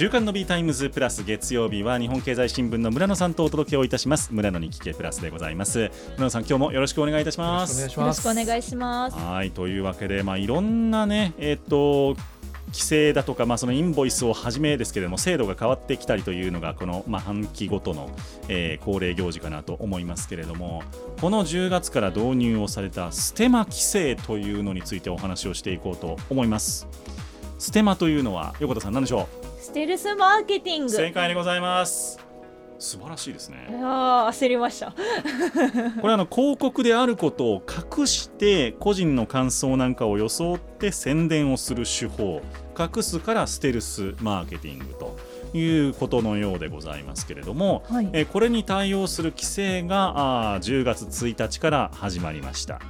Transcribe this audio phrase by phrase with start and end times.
[0.00, 4.32] 週刊 Noby タイムズプラス月曜日は日本経済新聞の村野さんとお届けをいたします。
[4.32, 5.90] 村野に聞けプラスでございます。
[6.12, 7.78] 村野さん今日もよろしくお願いいたします。
[7.78, 9.16] よろしくお願いします。
[9.18, 12.16] はいというわけでまあいろんなねえっ、と
[12.68, 18.08] 規制だとか、まあ、そのインボイスをはじめですけれども制度が変わってきたりというのがこの、まあ、半期ごとの、
[18.48, 20.82] えー、恒例行事かなと思いますけれども
[21.20, 26.88] この10月から導入をされたステマ規制というのについてお話をしていこうと思います。
[27.58, 29.39] ステマというのは横田さん何でしょう？
[29.60, 30.90] ステルスマーケティング。
[30.90, 32.18] 正解でございます。
[32.78, 33.68] 素晴らしいですね。
[33.82, 34.94] あ焦りました。
[36.00, 37.62] これあの広告であることを
[37.98, 42.40] 隠して個人の感想なんかを装って宣伝をする手法。
[42.78, 45.18] 隠すからステルスマーケティングと
[45.52, 52.80] いうことのようでございますけれども、はい、えこれに対応する規制があ10月1日から始まりました。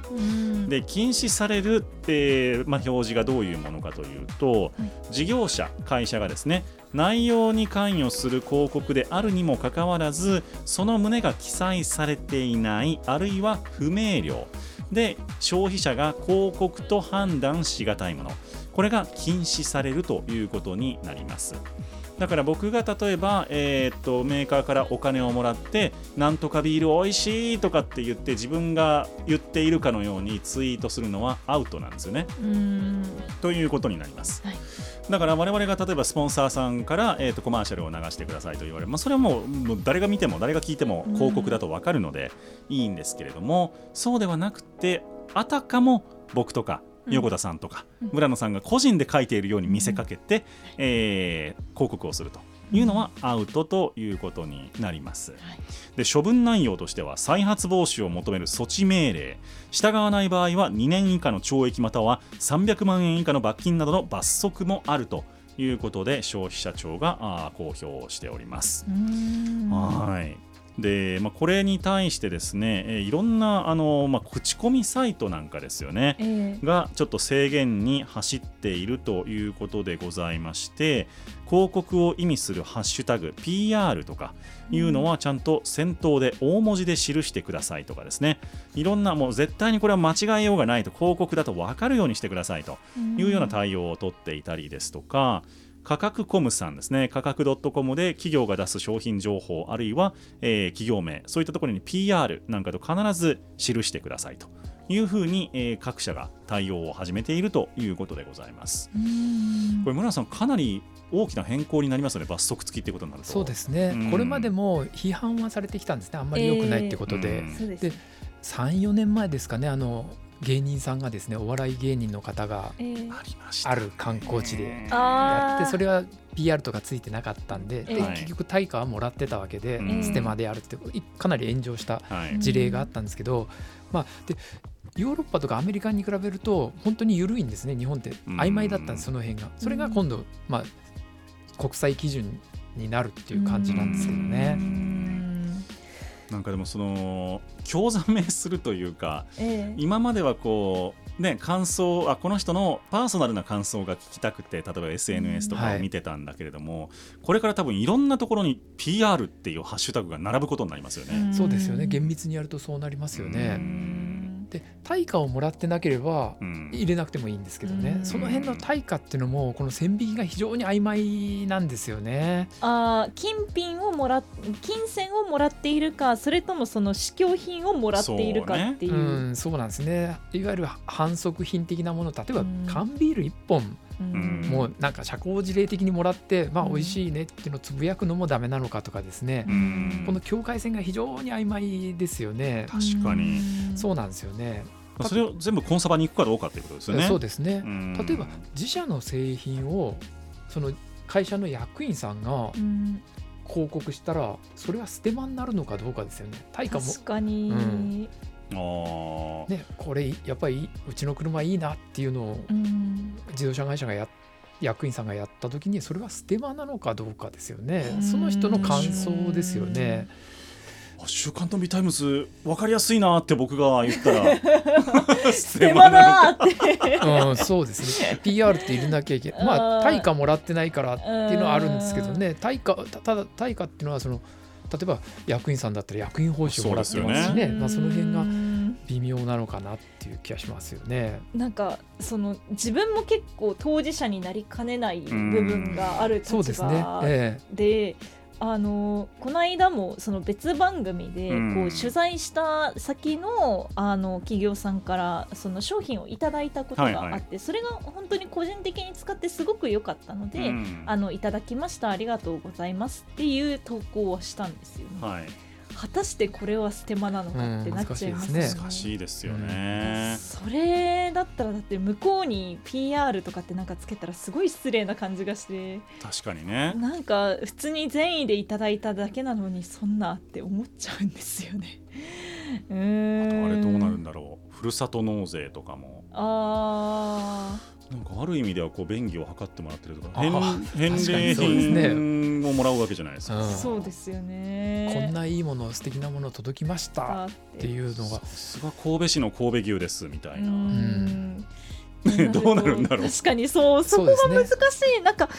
[0.67, 14.45] で禁止されるって、まあ、表示がどういうものかというと、はい、事業者会社がですね内容に関与する広告であるにもかかわらずその旨が記載されていないあるいは不明瞭。
[14.91, 18.31] で消費者が広告と判断しがたいもの。
[18.73, 21.55] これが禁止されるということになります。
[22.21, 32.27] だから僕が例えば、えー、っとメーカーからお金をもらってなんとかビールおいしいとかって言って自分が言っているかのようにツイートするのはアウトなんですよね。
[33.41, 34.43] ということになります。
[34.45, 34.55] はい
[35.09, 42.31] だから我々が例えばスポンサーさんから、えー、とコマーシャルを流してくださいと言われる、まあ、それはもうもう誰が見ても誰が聞いても広告だと分かるので
[42.69, 50.45] いいんですけれども、そうではなくてあたかも僕とか横田さんとか村野さんが個人で書いているように見せかけて、
[50.77, 52.39] えー、広告をすると
[52.71, 55.33] いうのはアウトということになります。
[55.95, 59.37] で処分内容としては再発防止を求める措置命令。
[59.71, 65.25] 従わない場合は2年以下の懲役または300万円以下の罰金などの罰則もあると
[65.57, 68.85] いうことで消費者庁が公表しております。
[69.69, 70.50] はい
[70.81, 81.07] で、まあ、これに対してですね、えいろんなあの、まあ、口コミサイトなんかですよね、えー、がちょっと制限に走っているということでございまして
[81.51, 84.33] 広告を意味するハッシュタグ PR とか
[84.71, 88.39] いうのはちゃんと先頭で大文字で記してくださいとかですね。
[88.73, 92.77] いろんなもう絶対にこれは間違えようがないと広告だと分かるようにしてくださいと
[93.17, 95.43] いうような対応を取っていたりですとか、
[95.83, 97.09] 価格コムさんですね。
[97.09, 104.47] 価格 .com で企業が出す商品情報あるいは、えー、企業名そういったところに PR なんかと必ず記してくださいと
[104.89, 108.89] いうふうに、えー、各社が対応を始めているということでございます。
[109.83, 112.27] これ村田さんかなり大きな変更になりますよね。
[112.27, 113.29] 罰則付きってことになると。
[113.29, 116.19] そうですね、これまでも批判はされてきたんですね。
[116.19, 117.91] あんまり良くないってことで、えー、で
[118.43, 119.67] 34年前ですかね。
[119.67, 120.09] あの
[120.41, 122.73] 芸人さんがですねお笑い芸人の方が
[123.65, 126.03] ある観光地でやってそれは
[126.35, 130.77] PR とかついてなかったんでで結局対価はもらってたわけでステマであるって
[131.17, 132.01] かなり炎上した
[132.39, 133.47] 事例があったんですけど
[133.91, 134.35] まあで
[134.97, 138.11] ヨーロッパとかアメリカに比べると本当に緩いんですね日本って。
[138.27, 139.49] 曖昧だったんですその辺が。
[139.57, 140.63] それが今度まあ
[141.57, 142.39] 国際基準
[142.75, 144.57] になるっていう感じなんですけどね。
[146.31, 156.89] なんかでもその興ざめするというか、ええ、今まではこうね感想あこの人のパーソナルな感想が聞きたくて例えば SNS とかを見てたんだけれども、うんはい、
[157.21, 161.33] これから多分いろんなところに PR っていうハッシュタグが並ぶことになりますよね。
[161.33, 161.85] そうですよね。
[161.85, 163.59] 厳密にやるとそうなりますよね。
[164.51, 166.35] で対価をもらってなければ
[166.71, 172.49] 入れなくてもいいんですけどね、うん、その辺の対価っていうのもこの線引きが非常に曖昧なんですよね。
[172.59, 174.21] あ金品をもら
[174.61, 178.91] 金銭をもらっているかそれともその試供品をもらっているかっていう。
[178.91, 179.03] そう、ね。
[179.05, 180.17] うん、そうなんですね。
[180.33, 189.45] いわゆる反則品的なもの例えば缶ビール1本、もうなんか社交辞令的にもらってまあ美味しいねっていうのをつぶやくのもダメなのかとかですね、
[190.05, 192.65] この境界線が非常に曖昧ですよね。
[192.69, 193.41] 確かに。
[193.75, 194.63] そうなんですよね。
[195.03, 197.07] それを全部コンサバに行くかどうかということですよね。
[197.07, 197.63] そうですね。
[198.07, 199.97] 例えば自社の製品を
[200.49, 200.71] その
[201.07, 202.51] 会社の役員さんが
[203.47, 206.45] 広告したらそれはステマになるのかどうかですよね。
[206.51, 206.85] 対価も。
[206.85, 208.07] 確かに、うん。
[209.47, 212.45] ね、これやっぱりうちの車いいなっていうのを
[213.31, 214.07] 自動車会社がや
[214.61, 217.97] 役員さんがやった時にそれはステマなのかどうかですよね。
[218.01, 220.07] その人の感想ですよね。
[221.07, 224.35] 週刊 Noby タイムズ分かりやすいなって僕が言ったら。
[225.33, 228.19] ステマだって、うん、そうですね。
[228.21, 232.35] PR って入れなきゃいけないまあ対価もらってないからっていうのはあるんですけどね。
[232.39, 234.21] 対価ただ対価っていうのはその
[234.71, 238.23] 例えば役員さんだったら役員報酬もらってますしね、ね、まあ、その辺が
[238.87, 241.19] 微妙なのかなっていう気がしますよね。
[241.33, 247.39] なんかその自分も結構当事者になりかねない部分がある立場で,、ね。
[247.57, 247.95] ええ、
[248.39, 260.53] あのこの間もその別番組でこう取材した先のあの企業さんからその商品をいただいたことがあって、それが本当に個人的に使ってすごく良かったので、
[260.87, 265.07] あのいただきましたありがとうございますっていう投稿をしたんですよね。
[265.07, 275.79] はい果たしてこれはステマなのかってなっちゃいますね、うん、難しいですよね、それだったらだって向こうに PR とかってなんかつけたらすごい失礼な感じがして。
[276.01, 276.73] 確かにね。
[276.75, 281.79] なんか普通に善意でいただいただけなのにそんなって思っちゃうんですよね。
[282.69, 284.53] うんあとあれどうなるんだろう。
[284.53, 286.03] ふるさと納税とかも。
[286.11, 294.91] ああなんかある意味ではこう便宜を図ってもらってるとか返礼品をもらうわけじゃないですか、そうですよね。
[294.93, 297.29] こんないいもの素敵なもの届きましたっ
[297.59, 298.19] ていうのが。
[298.19, 300.51] さすが神戸市の神戸牛ですみたいな。
[302.31, 303.09] どうなるんだろう。
[303.09, 304.51] 確かにそうそこが難し
[304.95, 305.29] い、ね、なんか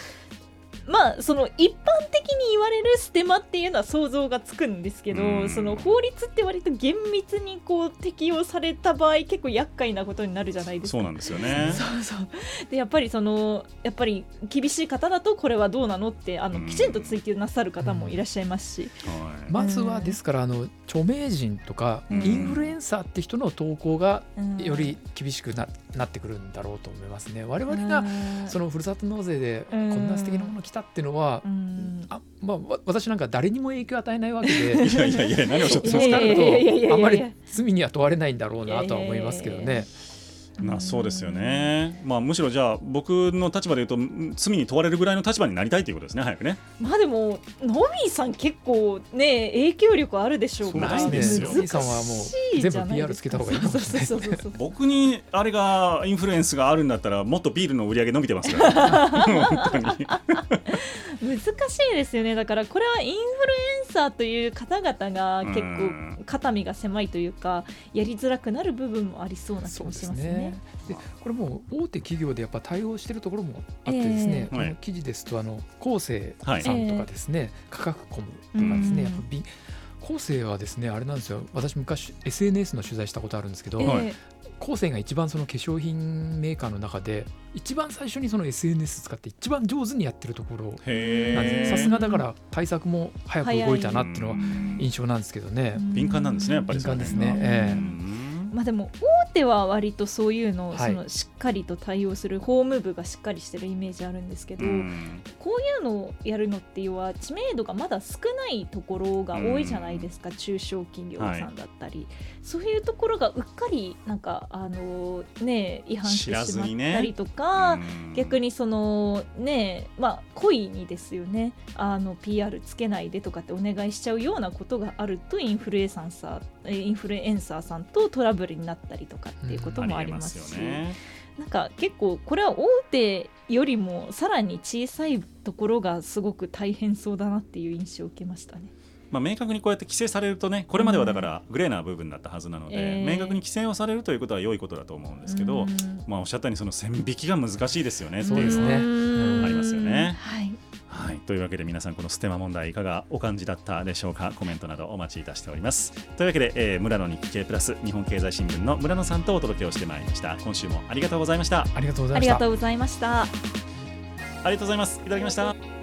[0.87, 1.77] まあその一般
[2.11, 10.99] 的に言われるステマっていうのは想像がつくんですけど、その法律って割と厳密にこう適用された場合結構厄介なことになるじゃないですか。
[10.99, 11.73] そうなんですよね。
[11.73, 12.29] そうそう
[12.71, 18.91] でやっぱりそのやっぱり厳しい方だとこれはどうなのってあのきちんと追及なさる方もいらっしゃいますし。
[19.51, 24.23] まずはですからあの著名人とかインフルエンサーって人の投稿が
[24.59, 27.45] より厳しくななってくるんだろうと思いますね。
[27.45, 28.05] 我々が
[28.49, 31.43] そのふるさと納税でこんな素敵なもの来たっていうのは、
[32.09, 39.85] あまあ、私なんか誰にも影響を与えないわけで いやいやいや何をおっしゃってますかあまり罪には問われないんだろうなとは思いますけどね。
[40.63, 46.57] まあ、そうですよね、まあ、むしろじゃあ僕の立場で言うと罪に問われるぐらいの立場になりたいということですね早くね。
[46.81, 59.11] まあでもノミーさん結構ね影響力あるでしょうからそうですねノミーさんはもう全部 PR つけた方がいいかもしれない僕にあれがインフルエンスがあるんだったらもっとビールの売り上げ伸びてますから。
[59.23, 60.07] 本当に
[61.23, 61.43] 難し
[61.93, 62.35] いですよね。
[62.35, 67.65] だからこれはインフルエンサーという方々が結構肩身が狭いというか
[67.95, 70.55] やりづらくなる部分もありそうな気もしますね。
[70.89, 79.19] でこれも大手企業でやっぱ対応しているところもあってですね、えー、この記事ですとあの厚生さんとかですね、はい、価格コムとかですね、やっぱ
[80.15, 81.43] 厚生はですねあれなんですよ。
[81.53, 84.15] 私昔 SNS の取材したことあるんですけど、えー、
[84.63, 90.65] 後世が一番その化粧品メーカーの中で一番最初にその SNS 使って一番上手にやってるところ。
[90.67, 91.71] なんです。
[91.71, 94.37] さすがだから対策も早く動いたなっていうのは
[94.79, 95.77] 印象なんですけどね。
[95.93, 98.22] 敏感なんですねやっぱり敏感ですね、えー
[98.53, 98.91] まあ、でも
[99.29, 104.65] 大手は割とそういうのをそのしっかりと対応する法務部がしっかりしてるイメージあるんですけど、
[105.39, 112.07] こういうのをやるのっていうのは知名度がまだ少ないところが多いじゃないですか、中小企業さんだったり、はい、
[112.43, 117.85] そういうところがうっかりなんかあのね違反してしまったりとか、ね、
[118.15, 121.53] 逆にそのねまあ故意にですよね。
[121.75, 130.95] あの PR つけないでとかってお願いしちゃうようなことがあるとインフルエンサーインフルエンサーさんとトラブルになったりとかっていうこともありますし、うんね、
[131.39, 138.63] なんか結構これは大手よりもさらに小さいところがすごく大変そうだなっていう印象を受けましたね。
[139.11, 145.69] まあ、明確にこうやって規制されるとねこれまではだからグレーな部分だったはずなので、うん明確に規制をされるということは良いことだと思うんですけど、うん、
[146.07, 150.17] まあ、おっしゃったようにその線引きが難しいですよねそうですね、ありますよね。
[150.19, 150.52] はいはい、
[151.27, 154.33] というわけで皆さんこのステマ問題いかがお感じだったでしょうか？
[154.35, 155.93] コメントなどお待ちいたしております。
[156.17, 160.37] というわけで、えー、村野日経プラス日本経済新聞の村野さんとお届けをしてまいりました。
[160.43, 161.67] 今週もありがとうございました。
[161.75, 162.33] ありがとうございました。
[162.33, 163.23] ありがとうございました。
[163.23, 163.27] あ
[164.45, 165.01] りがとうございます。
[165.01, 165.82] いただきました